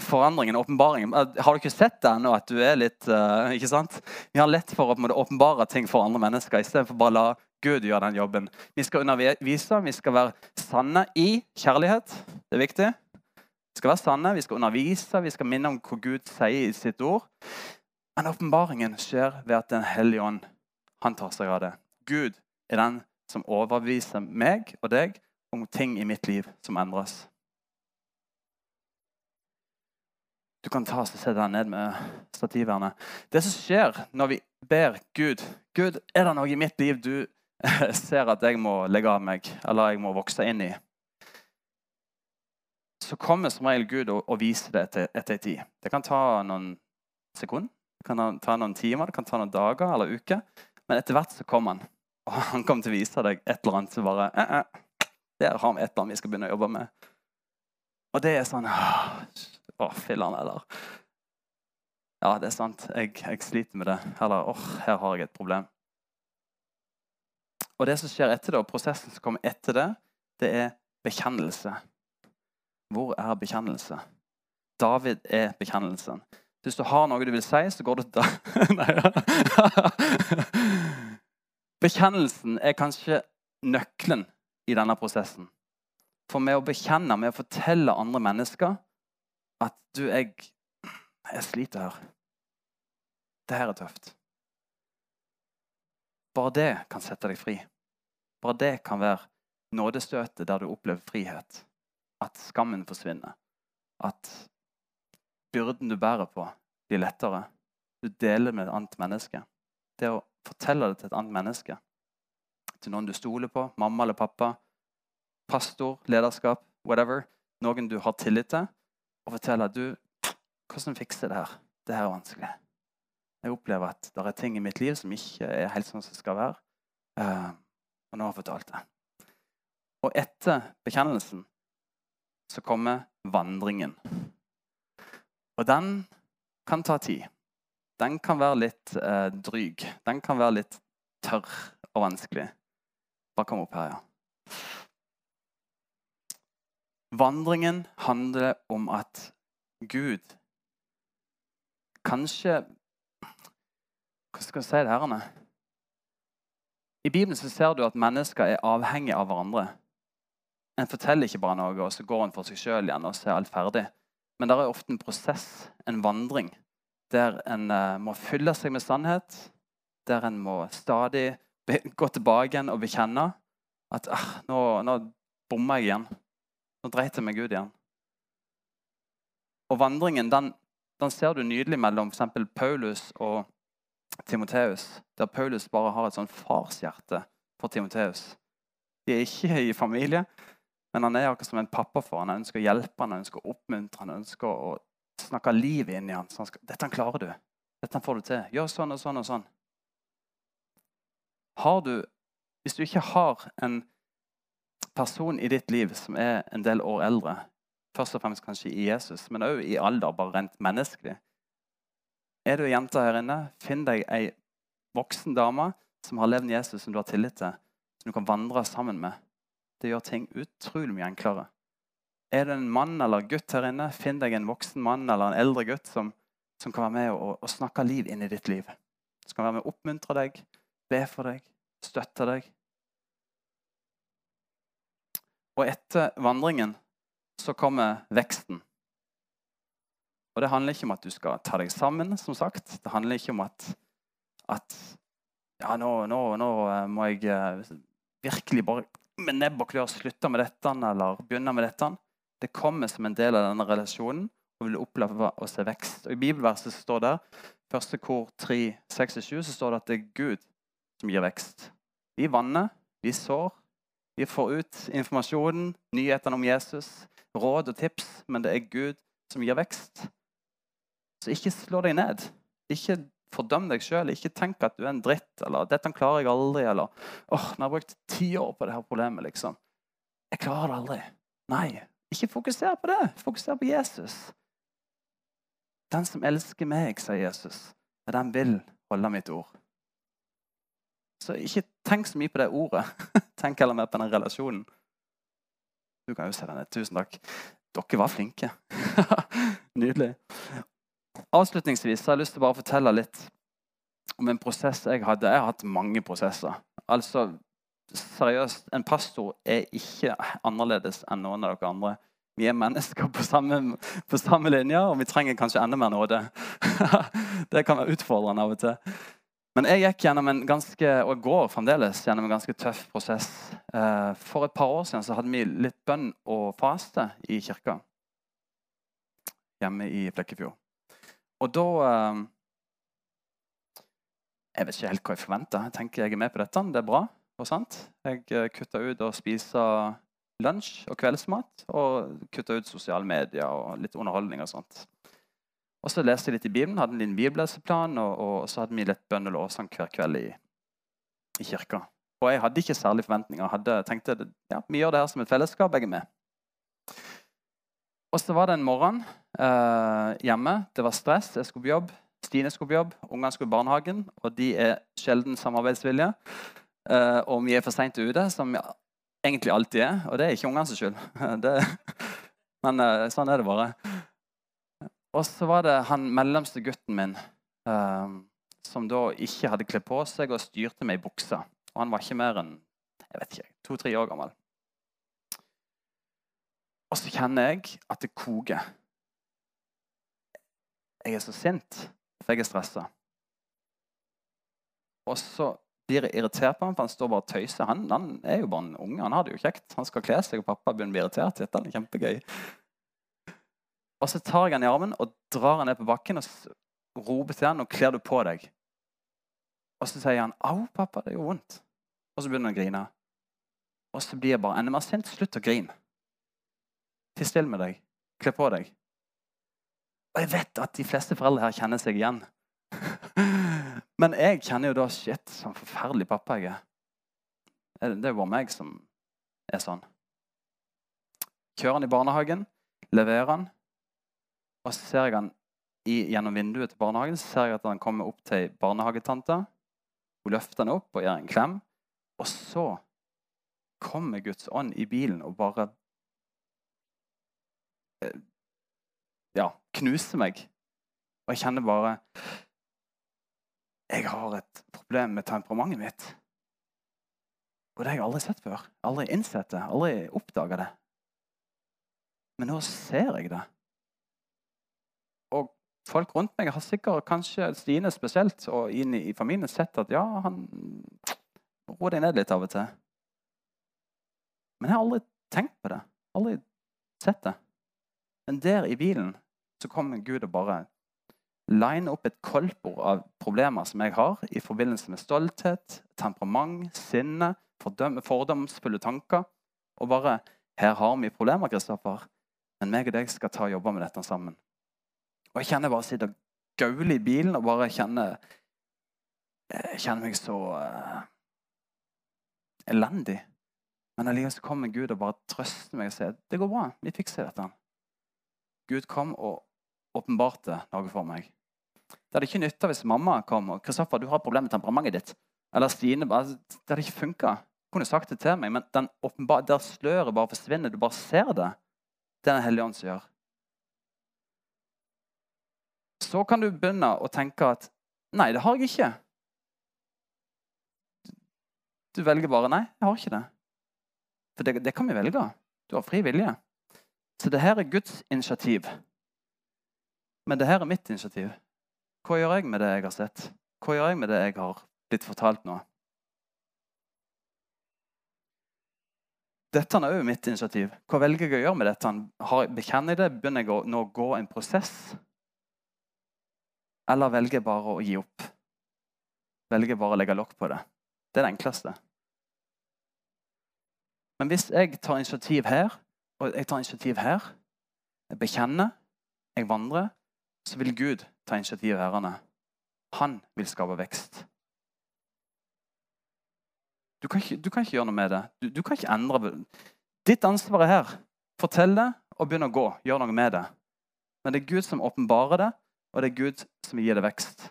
[0.02, 1.12] forandringen, åpenbaringen.
[1.14, 4.00] Har du ikke sett det ennå, at du er litt uh, Ikke sant?
[4.34, 7.26] Vi har lett for å åpenbare ting for andre mennesker istedenfor bare å la
[7.62, 8.48] Gud gjøre den jobben.
[8.74, 12.14] Vi skal undervise, vi skal være sanne i kjærlighet.
[12.50, 12.88] Det er viktig.
[13.38, 16.74] Vi skal være sanne, vi skal undervise, vi skal minne om hva Gud sier i
[16.74, 17.26] sitt ord.
[18.18, 20.42] Men åpenbaringen skjer ved at Den hellige ånd
[21.06, 21.72] han tar seg av det.
[22.10, 22.34] Gud
[22.66, 25.18] er den som overbeviser meg og deg
[25.52, 27.26] om ting i mitt liv som endres.
[30.64, 31.94] Du kan ta og se deg ned med
[32.34, 32.90] stativerne.
[33.32, 34.38] Det som skjer når vi
[34.68, 35.44] ber Gud
[35.78, 37.26] Gud, er det noe i mitt liv du
[37.94, 40.72] ser at jeg må legge av meg, eller jeg må vokse inn i?
[43.04, 45.60] Så kommer som regel Gud og, og viser det etter, etter en tid.
[45.80, 46.72] Det kan ta noen
[47.38, 47.70] sekunder.
[47.98, 50.42] Det kan ta noen timer, det kan ta noen dager eller uker.
[50.90, 51.86] Men etter hvert så kommer han.
[52.28, 55.08] Og han kommer til å vise deg et eller annet som bare eh, eh,
[55.40, 57.08] Der har vi et eller annet vi skal begynne å jobbe med.
[58.12, 60.60] Og det er sånn Å, filler'n, eller
[62.20, 62.84] Ja, det er sant.
[62.92, 63.96] Jeg, jeg sliter med det.
[64.20, 65.68] Eller åh, her har jeg et problem.
[67.78, 69.86] Og det som skjer etter det, og prosessen som kommer etter det,
[70.42, 70.68] det er
[71.06, 71.72] bekjennelse.
[72.90, 74.00] Hvor er bekjennelse?
[74.82, 76.20] David er bekjennelsen.
[76.66, 78.26] Hvis du har noe du vil si, så går du til
[81.78, 83.20] Bekjennelsen er kanskje
[83.62, 84.24] nøkkelen
[84.66, 85.46] i denne prosessen.
[86.28, 88.74] For med å bekjenne, med å fortelle andre mennesker
[89.62, 90.34] at du, jeg,
[91.30, 92.00] jeg sliter her.
[93.48, 94.12] Det her er tøft.
[96.36, 97.56] Bare det kan sette deg fri.
[98.42, 99.24] Bare det kan være
[99.78, 101.62] nådestøtet der du opplever frihet.
[102.22, 103.38] At skammen forsvinner.
[104.04, 104.30] At
[105.54, 106.44] byrden du bærer på,
[106.90, 107.46] blir lettere.
[108.02, 109.42] Du deler med et annet menneske.
[109.98, 111.76] Det å fortelle det til et annet menneske,
[112.82, 114.52] til noen du stoler på, mamma eller pappa,
[115.48, 117.24] pastor, lederskap, whatever,
[117.64, 118.68] noen du har tillit til,
[119.26, 119.86] og fortelle du
[120.68, 121.52] Hvordan fikser det her?
[121.88, 122.48] Det her er vanskelig.
[123.42, 126.12] Jeg opplever at det er ting i mitt liv som ikke er helt sånn som
[126.12, 126.58] det skal være.
[127.16, 127.54] Uh,
[128.12, 128.82] og nå har jeg fortalt det.
[130.04, 131.40] Og etter bekjennelsen
[132.52, 133.96] så kommer vandringen.
[135.56, 136.04] Og den
[136.68, 137.24] kan ta tid.
[137.98, 139.82] Den kan være litt eh, dryg.
[140.06, 140.78] Den kan være litt
[141.26, 141.48] tørr
[141.94, 142.46] og vanskelig.
[143.36, 143.98] Bare kom opp her, ja.
[147.18, 149.32] Vandringen handler om at
[149.88, 150.34] Gud
[152.04, 152.60] kanskje
[154.28, 155.28] Hva skal jeg si det her?
[157.04, 159.64] I Bibelen så ser du at mennesker er avhengige av hverandre.
[160.78, 163.30] En forteller ikke bare noe, og så går en for seg sjøl igjen og så
[163.30, 163.86] er alt ferdig.
[164.38, 165.46] Men det er ofte en prosess,
[165.88, 166.52] en vandring,
[167.12, 169.36] der en uh, må fylle seg med sannhet.
[170.08, 171.36] Der en må stadig
[171.68, 173.26] gå tilbake igjen og bekjenne
[173.92, 174.96] at ah, nå, nå
[175.50, 176.06] bomma jeg igjen.
[176.82, 177.70] Nå dreit jeg meg ut igjen.
[179.68, 180.52] Og vandringen den,
[181.00, 182.48] den ser du nydelig mellom f.eks.
[182.56, 183.44] Paulus og
[184.26, 185.02] Timoteus.
[185.18, 187.22] Der Paulus bare har et sånn farshjerte
[187.60, 188.30] for Timoteus.
[189.06, 190.24] De er ikke i familie,
[190.92, 192.30] Men han er akkurat som en pappa for han.
[192.32, 194.70] Han ønsker å hjelpe han, ønsker å oppmuntre han ønsker å
[195.20, 196.28] snakke liv inn i han.
[196.30, 197.32] Så han skal, 'Dette klarer du.
[197.82, 198.42] Dette får du til.
[198.52, 199.46] Gjør sånn og sånn og sånn.'
[201.58, 202.04] Har du,
[202.62, 203.82] hvis du ikke har en
[204.94, 207.34] person i ditt liv som er en del år eldre,
[207.96, 211.16] først og fremst kanskje i Jesus, men òg i alder, bare rent menneskelig
[212.46, 214.30] Er du ei jente her inne, finn deg ei
[214.96, 215.72] voksen dame
[216.06, 217.52] som har levd med Jesus, som du har tillit til,
[218.00, 219.12] som du kan vandre sammen med.
[219.82, 221.44] Det gjør ting utrolig mye enklere.
[222.34, 225.40] Er det en mann eller gutt her inne, finn deg en voksen mann eller en
[225.40, 226.10] eldre gutt som,
[226.60, 228.68] som kan være med og, og, snakke liv inn i ditt liv.
[229.24, 230.36] Som kan være med og oppmuntre deg,
[230.92, 231.40] be for deg,
[231.84, 232.50] støtte deg.
[235.58, 236.76] Og etter vandringen
[237.40, 238.60] så kommer veksten.
[240.36, 242.76] Og det handler ikke om at du skal ta deg sammen, som sagt.
[242.84, 243.64] Det handler ikke om at,
[244.54, 244.76] at
[245.58, 247.72] ja, nå, nå, nå, eh, må jeg eh,
[248.22, 248.84] virkelig bare
[249.24, 251.88] med nebb og klør slutte med dette eller begynne med dette.
[252.42, 254.26] Det kommer som en del av denne relasjonen
[254.58, 256.06] og vil oppleve å se vekst.
[256.06, 257.14] Og I bibelverset står det,
[257.70, 260.46] første kor 3, 26, så står det at det er Gud
[261.00, 261.68] som gir vekst.
[262.18, 262.70] Vi vanner,
[263.02, 263.50] vi sår,
[264.18, 266.88] vi får ut informasjonen, nyhetene om Jesus,
[267.38, 268.98] råd og tips, men det er Gud
[269.32, 270.08] som gir vekst.
[271.22, 272.24] Så ikke slå deg ned.
[272.72, 272.98] Ikke
[273.34, 274.10] fordøm deg sjøl.
[274.10, 277.46] Ikke tenk at du er en dritt, eller 'dette klarer jeg aldri', eller 'åh, oh,
[277.54, 279.56] nå har jeg brukt ti år på dette problemet', liksom.
[280.32, 281.00] Jeg klarer det aldri.
[281.48, 281.68] Nei,
[282.12, 283.12] ikke fokuser på det.
[283.16, 284.16] Fokuser på Jesus.
[285.92, 287.70] Den som elsker meg, sier Jesus,
[288.12, 288.58] den vil
[288.90, 289.48] holde mitt ord.
[291.24, 292.84] Så ikke tenk så mye på det ordet.
[293.40, 294.64] Tenk heller mer på den relasjonen.
[296.08, 296.64] Du kan jo se denne.
[296.72, 297.18] Tusen takk.
[297.74, 298.50] Dere var flinke.
[299.82, 300.14] Nydelig.
[301.34, 303.20] Avslutningsvis har jeg lyst til å bare fortelle litt
[304.18, 305.28] om en prosess jeg hadde.
[305.28, 306.54] Jeg har hatt mange prosesser.
[306.88, 307.26] Altså,
[307.94, 311.96] seriøst, En pastor er ikke annerledes enn noen av dere andre.
[312.38, 313.76] Vi er mennesker på samme,
[314.08, 316.20] på samme linje, og vi trenger kanskje enda mer nåde.
[317.52, 318.76] det kan være utfordrende av og til.
[319.58, 323.26] Men jeg gikk gjennom en ganske, og går fremdeles gjennom en ganske tøff prosess.
[323.74, 327.80] Eh, for et par år siden så hadde vi litt bønn og faste i kirka
[329.58, 330.54] hjemme i Flekkefjord.
[331.42, 332.26] Og da eh,
[334.58, 335.58] Jeg vet ikke helt hva jeg forventa.
[335.66, 336.62] Jeg tenker jeg er med på dette.
[336.74, 337.04] Det er bra.
[337.38, 337.78] Og sant?
[338.06, 339.64] Jeg eh, kutta ut å spise
[340.42, 344.84] lunsj og kveldsmat og kutta ut sosiale medier og litt underholdning og sånt.
[345.84, 348.74] Og så leste jeg litt i Bibelen, hadde en liten bibelleseplan, og, og, så hadde
[348.74, 350.26] vi litt bønn og lovsang hver kveld i,
[351.38, 351.84] i, kirka.
[352.18, 353.44] Og jeg hadde ikke særlig forventninger.
[353.44, 354.16] Jeg hadde, tenkte
[354.50, 355.74] ja, vi gjør det her som et fellesskap.
[355.74, 356.10] Jeg er med.
[358.10, 359.04] Og så var det en morgen
[359.38, 360.56] eh, hjemme.
[360.74, 361.30] Det var stress.
[361.36, 361.92] Jeg skulle på jobb.
[362.26, 362.94] Stine skulle på jobb.
[363.06, 364.02] Ungene skulle i barnehagen.
[364.24, 366.10] Og de er sjelden samarbeidsvillige.
[366.88, 368.60] Eh, og vi er for seint ute, som vi
[369.26, 369.98] egentlig alltid er.
[370.08, 371.02] Og det er ikke ungene sin skyld.
[371.44, 371.56] Det,
[372.64, 373.72] men eh, sånn er det bare.
[375.16, 377.14] Og så var det han mellomste gutten min
[377.68, 378.18] um,
[378.66, 381.40] som da ikke hadde kledd på seg og styrte meg i buksa.
[381.74, 382.56] Og han var ikke mer enn
[383.08, 384.32] jeg vet ikke, to-tre år gammel.
[386.92, 388.66] Og så kjenner jeg at det koker.
[391.06, 391.78] Jeg er så sint,
[392.20, 392.84] for jeg er stressa.
[395.08, 395.54] Og så
[395.88, 397.64] blir irritert på ham, for han står bare og tøyser.
[397.68, 399.64] Han, han, er jo bare en unge, han har det jo kjekt.
[399.78, 401.40] Han skal kle seg, og pappa begynner å bli irritert.
[401.40, 402.20] Dette er kjempegøy.
[403.98, 406.28] Og så tar jeg han i armen og drar han ned på bakken og
[407.08, 408.44] roper til han, og kler du på deg.
[409.78, 411.60] Og så sier han 'Au, pappa, det gjør vondt'.
[412.16, 412.86] Og så begynner han å grine.
[413.94, 415.06] Og så blir jeg bare enda mer sint.
[415.06, 415.72] Slutt å grine.
[417.16, 417.80] Ti stille med deg.
[418.20, 418.72] Kle på deg.
[420.14, 422.24] Og jeg vet at de fleste foreldre her kjenner seg igjen.
[423.98, 426.62] Men jeg kjenner jo da Shit, sånn forferdelig pappa jeg er.
[427.82, 428.76] Det er jo bare meg som
[429.50, 429.82] er sånn.
[431.58, 432.44] Kjører han i barnehagen,
[432.94, 433.48] leverer han,
[434.66, 435.30] og så ser jeg han
[435.88, 439.40] i, gjennom vinduet til barnehagen så ser jeg at han kommer opp til barnehagetanta.
[440.24, 441.56] Hun løfter han opp og gir en klem.
[442.20, 442.66] Og så
[443.82, 445.68] kommer Guds ånd i bilen og bare
[448.04, 448.18] eh,
[449.38, 450.42] Ja, knuser meg.
[451.26, 451.96] Og jeg kjenner bare
[453.88, 456.08] Jeg har et problem med temperamentet mitt.
[457.76, 458.64] Og det har jeg aldri sett før.
[458.84, 459.62] Aldri innsett det.
[459.62, 460.66] Aldri oppdaga det.
[462.38, 463.40] Men nå ser jeg det
[465.34, 465.48] Og
[465.88, 470.04] folk rundt meg har sikkert, kanskje Stine spesielt, og inn i familien sett at ja,
[470.24, 470.44] han
[471.68, 472.66] roer deg ned litt av og til.
[474.58, 475.00] Men jeg har aldri
[475.34, 475.80] tenkt på det.
[476.18, 476.38] Aldri
[477.02, 477.34] sett det.
[478.28, 479.14] Men der i bilen
[479.62, 480.64] så kommer Gud og bare
[481.48, 487.34] line opp et koldbord av problemer som jeg har i forbindelse med stolthet, temperament, sinne,
[487.60, 489.24] fordomsfulle tanker.
[489.80, 490.18] Og bare
[490.58, 492.08] Her har vi problemer, Kristoffer,
[492.60, 494.34] men meg og deg skal ta og jobbe med dette sammen.
[495.34, 496.08] Og Jeg kjenner bare å sitte
[496.58, 498.18] gaule i bilen og bare kjenne
[499.52, 500.98] Jeg kjenner meg så uh,
[502.66, 503.20] elendig.
[503.96, 506.66] Men allikevel så kommer Gud og bare trøster meg og sier det går bra.
[506.82, 507.48] Vi fikser dette.
[508.68, 509.44] Gud kom og
[509.96, 511.30] åpenbarte noe for meg.
[511.90, 515.14] Det hadde ikke nytta hvis mamma kom og 'Kristoffer, du har problemer med temperamentet ditt.'
[515.54, 517.36] Eller Stine Det hadde ikke funka.
[517.72, 518.88] Kunne sagt det til meg, men den
[519.46, 520.68] der sløret bare forsvinner.
[520.68, 521.52] Du bare ser det.
[522.24, 523.08] Det er Den hellige ånd som gjør.
[526.00, 527.70] Så kan du begynne å tenke at
[528.12, 528.92] 'Nei, det har jeg ikke'.
[531.96, 533.24] Du velger bare 'Nei, jeg har ikke det'.
[534.36, 535.34] For det, det kan vi velge.
[535.70, 536.36] Du har fri vilje.
[537.20, 538.60] Så det her er Guds initiativ.
[540.26, 541.30] Men det her er mitt initiativ.
[542.06, 543.26] Hva gjør jeg med det jeg har sett?
[543.64, 545.58] Hva gjør jeg med det jeg har blitt fortalt nå?
[549.58, 550.72] Dette er òg mitt initiativ.
[550.88, 551.92] Hva velger jeg å gjøre med dette?
[552.54, 553.12] bekjenner jeg det?
[553.16, 554.72] Begynner jeg å gå en prosess?
[556.88, 558.26] Eller velger jeg bare å gi opp?
[559.52, 560.60] Velger jeg bare å legge lokk på det?
[561.12, 561.72] Det er det enkleste.
[564.18, 565.78] Men hvis jeg tar initiativ her,
[566.20, 567.28] og jeg tar initiativ her,
[568.10, 568.70] jeg bekjenner,
[569.36, 569.88] jeg vandrer,
[570.48, 572.16] så vil Gud ta initiativ herrene.
[572.98, 574.24] Han vil skape vekst.
[577.02, 578.22] Du kan, ikke, du kan ikke, gjøre noe med det.
[578.42, 579.34] Du, du, kan ikke endre
[580.08, 580.96] Ditt ansvar er her.
[581.38, 582.66] Fortell det og begynn å gå.
[582.88, 583.44] Gjør noe med det.
[584.24, 585.52] Men det er Gud som åpenbarer det,
[585.94, 587.46] og det er Gud som gir det vekst.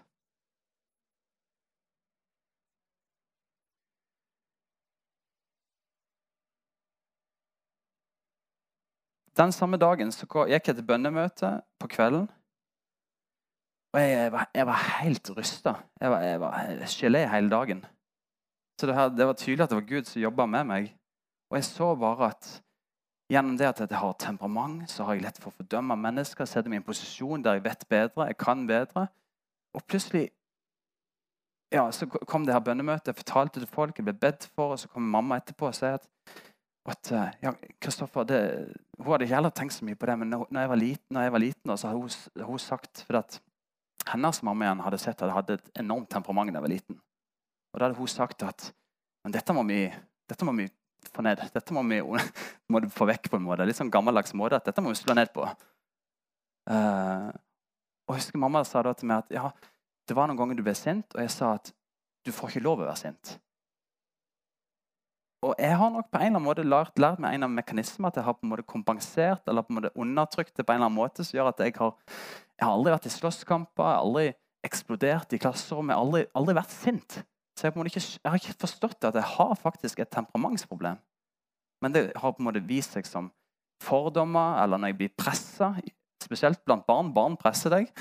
[9.37, 12.25] Den samme dagen gikk jeg til bønnemøte på kvelden.
[13.97, 15.71] Og jeg var, jeg var helt rysta.
[16.01, 17.79] Jeg var, jeg var gelé hele dagen.
[18.77, 20.91] Så det, her, det, var tydelig at det var Gud som jobba med meg.
[21.49, 22.49] Og jeg så bare at
[23.31, 26.45] gjennom det at jeg har temperament, så har jeg lett for å fordømme mennesker.
[26.45, 29.07] Sette meg i en posisjon der jeg vet bedre, jeg kan bedre.
[29.73, 30.27] Og plutselig
[31.73, 33.09] ja, så kom det her bønnemøtet.
[33.09, 35.95] Jeg fortalte til folk, jeg ble bedt for, og så kom mamma etterpå og sa
[35.97, 36.05] at,
[36.85, 38.29] at eh, ja, Kristoffer,
[38.99, 41.25] Hun hadde ikke heller tenkt så mye på det, men når jeg var liten, når
[41.25, 43.41] jeg var liten så har hun, hun sagt for at
[44.13, 46.99] hennes mamma igjen hadde sett at jeg hadde et enormt temperament da jeg var liten.
[47.73, 48.71] Og Da hadde hun sagt at
[49.27, 49.81] men dette må vi,
[50.29, 50.69] dette må vi
[51.11, 51.41] få ned.
[51.51, 51.97] Dette må vi
[52.71, 53.65] må få vekk på en måte.
[53.67, 55.43] Litt sånn gammeldags måte at dette må vi slå ned på.
[56.67, 57.27] Uh,
[58.07, 59.51] og jeg husker Mamma sa da til meg at ja,
[60.07, 61.73] det var noen ganger du ble sint, og jeg sa at
[62.23, 63.33] du får ikke lov å være sint.
[65.47, 68.19] Og jeg har nok på en eller annen måte lært, meg en av mekanismene at
[68.19, 70.89] jeg har på en måte kompensert eller på en måte undertrykt det på en eller
[70.89, 71.95] annen måte, som gjør at jeg har
[72.57, 74.29] jeg har aldri vært i slåsskamper, jeg har aldri
[74.65, 77.19] eksplodert i klasserommet, jeg har aldri, aldri vært sint.
[77.57, 80.97] Så jeg, ikke, jeg, har ikke forstått at jeg har faktisk et temperamentsproblem.
[81.85, 83.29] Men det har på en måte vist seg som
[83.85, 85.71] fordommer, eller når jeg blir pressa,
[86.23, 87.13] spesielt blant barn.
[87.13, 87.91] Barn presser deg.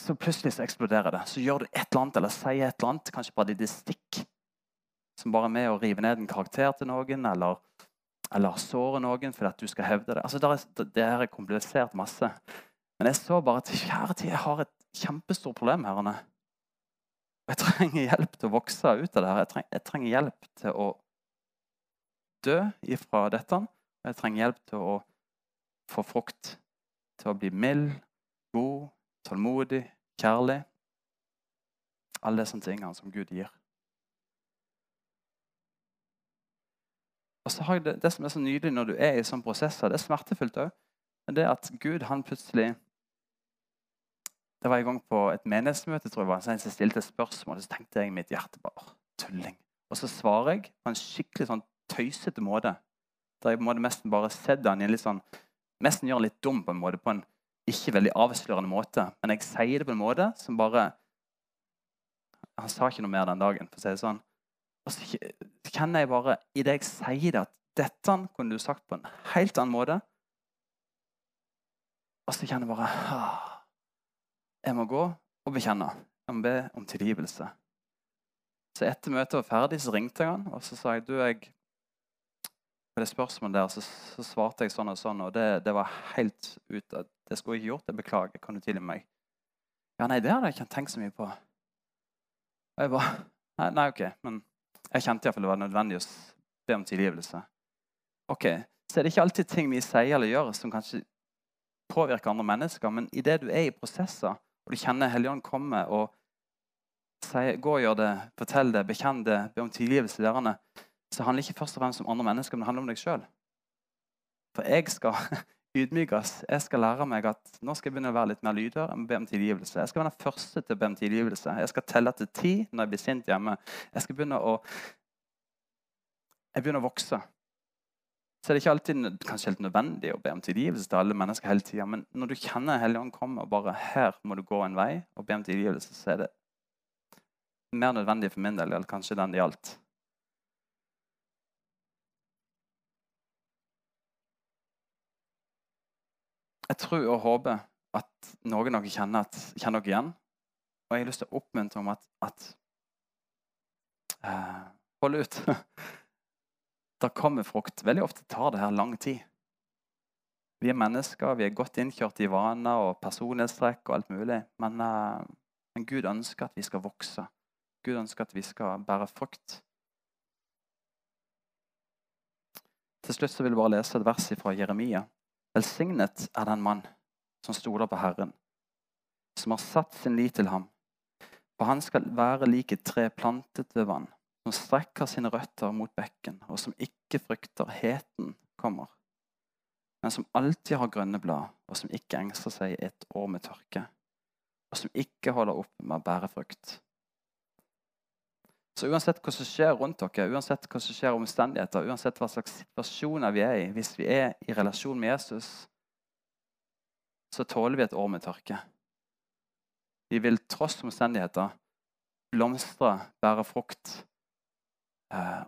[0.00, 1.22] Så plutselig så eksploderer det.
[1.30, 4.22] Så gjør du et eller annet eller sier et eller annet, kanskje bare et stikk,
[5.20, 7.60] som bare er med å rive ned en karakter til noen, eller,
[8.32, 10.22] eller såre noen fordi at du skal hevde det.
[10.24, 12.30] Altså, det er, det er komplisert masse.
[12.98, 15.84] Men jeg så bare at kjære tid, jeg har et kjempestort problem.
[15.84, 16.00] her.
[16.02, 16.16] Anne.
[17.50, 19.40] Jeg trenger hjelp til å vokse ut av det her.
[19.42, 20.88] Jeg trenger, jeg trenger hjelp til å
[22.46, 22.58] dø
[22.96, 23.58] ifra dette.
[24.06, 24.94] Jeg trenger hjelp til å
[25.92, 26.56] få frukt.
[27.20, 27.90] Til å bli mild,
[28.54, 28.88] god,
[29.28, 29.82] tålmodig,
[30.20, 30.62] kjærlig.
[32.22, 33.50] Alle disse tingene som Gud gir.
[37.44, 39.44] Og så har jeg det, det som er så nydelig når du er i sånne
[39.44, 40.72] prosesser, det er smertefullt òg,
[41.32, 42.72] det at Gud han plutselig
[44.62, 47.62] det var en gang på et menighetsmøte tror jeg var, så jeg stilte et spørsmål,
[47.62, 49.56] så tenkte jeg i mitt hjerte bare tulling.
[49.90, 52.76] Og så svarer jeg på en skikkelig sånn tøysete måte.
[53.42, 55.18] Der jeg på en måte nesten bare setter han i en litt sånn,
[55.82, 57.24] nesten gjør han litt dum på en måte, på en
[57.68, 59.08] ikke veldig avslørende måte.
[59.18, 60.92] Men jeg sier det på en måte som bare
[62.60, 64.18] Han sa ikke noe mer den dagen, for å si det sånn.
[64.86, 65.18] Og så
[65.70, 69.06] kjenner jeg bare i det jeg sier det, at dette kunne du sagt på en
[69.32, 70.00] helt annen måte.
[72.28, 73.52] Og så kjenner jeg bare ah,
[74.66, 75.02] jeg må gå
[75.46, 75.88] og bekjenne.
[76.26, 77.48] Jeg må be om tilgivelse.
[78.78, 81.50] Så etter møtet var ferdig, så ringte jeg han, og så sa jeg du, jeg,
[82.94, 85.90] på det spørsmålet der så, så, svarte jeg sånn og sånn, og det, det var
[86.14, 87.86] helt ut av Det skulle jeg ikke gjort.
[87.88, 88.40] Jeg beklager.
[88.44, 89.06] Kan du tilgi meg?
[90.00, 91.24] Ja, nei, det hadde jeg ikke tenkt så mye på.
[91.24, 93.12] Og jeg bare
[93.60, 94.00] Nei, nei OK.
[94.24, 94.38] Men
[94.92, 96.04] jeg kjente iallfall det var nødvendig å
[96.68, 97.42] be om tilgivelse.
[98.32, 98.46] Ok,
[98.92, 101.00] Så er det ikke alltid ting vi sier eller gjør som kanskje
[101.88, 106.12] påvirker andre mennesker, men idet du er i prosesser og du kjenner Helligånden komme og
[107.24, 110.58] sier 'gå og gjør det', 'fortell det', 'bekjenn det', 'be om tilgivelse', derene,
[111.12, 112.98] så handler det ikke først og fremst om andre mennesker, men det handler om deg
[112.98, 113.26] sjøl.
[114.54, 115.12] For jeg skal
[115.76, 116.32] ydmykes.
[116.48, 118.90] Jeg skal lære meg at nå skal jeg begynne å være litt mer lydhør.
[118.92, 119.78] Jeg må be om tilgivelse.
[119.80, 121.54] Jeg skal være den første til å be om tilgivelse.
[121.62, 123.56] Jeg skal telle til ti når jeg blir sint hjemme.
[123.94, 124.58] Jeg skal begynne å
[126.52, 127.16] jeg begynner å vokse.
[128.42, 131.48] Så det er ikke alltid kanskje helt nødvendig å be om tilgivelse til alle mennesker
[131.48, 131.86] hele tida.
[131.88, 135.28] Men når du kjenner Helligånden komme og bare her må du gå en vei og
[135.28, 136.28] be om tilgivelse, så er det
[137.78, 139.76] mer nødvendig for min del eller kanskje den det gjaldt.
[146.68, 147.62] Jeg tror og håper
[147.98, 150.12] at noen av dere kjenner, at, kjenner dere igjen.
[150.88, 152.46] Og jeg har lyst til å oppmuntre om at, at
[154.28, 154.62] uh,
[155.02, 155.38] Hold ut.
[157.02, 157.82] det kommer frukt.
[157.82, 159.24] Veldig ofte tar det her lang tid.
[160.62, 164.38] Vi er mennesker, vi er godt innkjørt i vaner og personlighetstrekk og alt mulig.
[164.62, 165.24] Men, uh,
[165.74, 167.24] men, Gud ønsker at vi skal vokse.
[167.82, 169.58] Gud ønsker at vi skal bære frukt.
[173.02, 175.02] Til slutt vil jeg bare lese et vers fra Jeremia.
[175.52, 176.80] Velsignet er den mann
[177.44, 178.32] som stoler på Herren,
[179.38, 180.68] som har satt sin lit til ham.
[181.58, 184.08] For han skal være lik et tre plantet ved vann
[184.42, 188.90] som strekker sine røtter mot bekken, og som ikke frykter heten kommer,
[190.02, 193.84] men som alltid har grønne blad, og som ikke engster seg et år med tørke,
[194.72, 196.80] og som ikke holder opp med å bære frukt.
[198.78, 202.54] Så uansett hva som skjer rundt dere, uansett hva som skjer omstendigheter, uansett hva slags
[202.62, 205.50] situasjoner vi er i, hvis vi er i relasjon med Jesus,
[207.32, 208.58] så tåler vi et år med tørke.
[210.12, 211.52] Vi vil tross omstendigheter
[212.32, 214.06] blomstre, bære frukt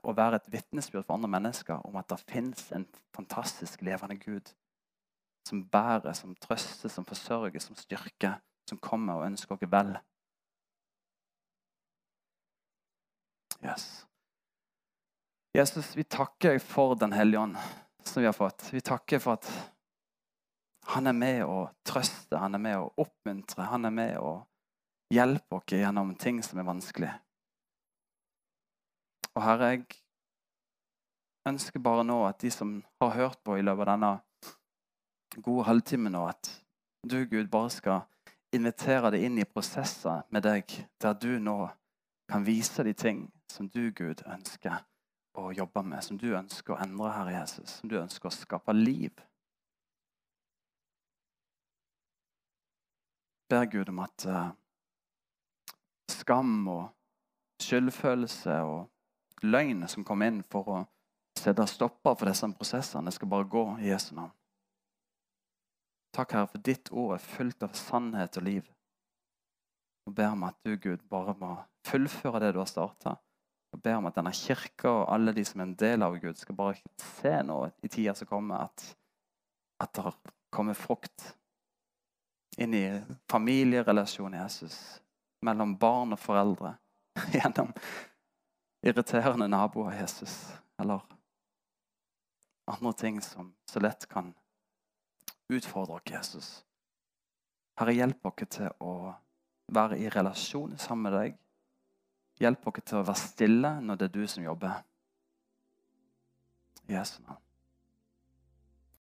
[0.04, 2.84] og være et vitnesbyrd for andre mennesker om at det fins en
[3.16, 4.52] fantastisk levende Gud
[5.48, 9.96] som bærer, som trøster, som forsørger, som styrker, som kommer og ønsker oss vel.
[13.64, 14.06] Yes.
[15.54, 17.56] Jesus, vi takker deg for Den hellige ånd
[18.04, 18.66] som vi har fått.
[18.72, 19.48] Vi takker for at
[20.92, 24.34] han er med å trøste, han er med å oppmuntre, han er med å
[25.14, 27.12] hjelpe oss gjennom ting som er vanskelig.
[29.34, 29.86] Og Herre, jeg
[31.48, 36.12] ønsker bare nå at de som har hørt på i løpet av denne gode halvtimen
[36.12, 36.50] nå, at
[37.00, 38.04] du, Gud, bare skal
[38.54, 40.68] invitere deg inn i prosesser med deg,
[41.00, 41.56] der du nå
[42.28, 44.82] kan vise de ting som du, Gud, ønsker
[45.38, 48.74] å jobbe med, som du ønsker å endre, Herre Jesus, som du ønsker å skape
[48.76, 49.12] liv.
[53.54, 54.50] ber Gud om at uh,
[56.10, 56.84] skam og
[57.62, 60.78] skyldfølelse og løgn som kom inn for å
[61.38, 63.12] sette stopper for disse prosessene.
[63.14, 64.32] Skal bare gå i Jesu navn.
[66.14, 68.66] Takk, Herre, for ditt ord er fullt av sannhet og liv.
[70.06, 71.54] Og ber om at du, Gud, bare må
[71.86, 73.16] fullføre det du har starta.
[73.74, 76.38] Og ber om at denne kirka og alle de som er en del av Gud,
[76.38, 78.84] skal bare se nå i tida som kommer, at,
[79.82, 80.12] at det
[80.54, 81.32] kommer frukt
[82.62, 82.84] inn i
[83.30, 84.78] familierelasjonen Jesus.
[85.44, 86.76] Mellom barn og foreldre.
[87.34, 87.74] Gjennom
[88.84, 91.02] irriterende naboer Jesus, eller
[92.70, 94.34] andre ting som så lett kan
[95.52, 96.48] utfordre oss, Jesus.
[97.78, 99.14] Herre, hjelp oss til å
[99.74, 101.38] være i relasjon sammen med deg.
[102.44, 104.82] Hjelp oss til å være stille når det er du som jobber.
[106.92, 107.43] Jesu navn.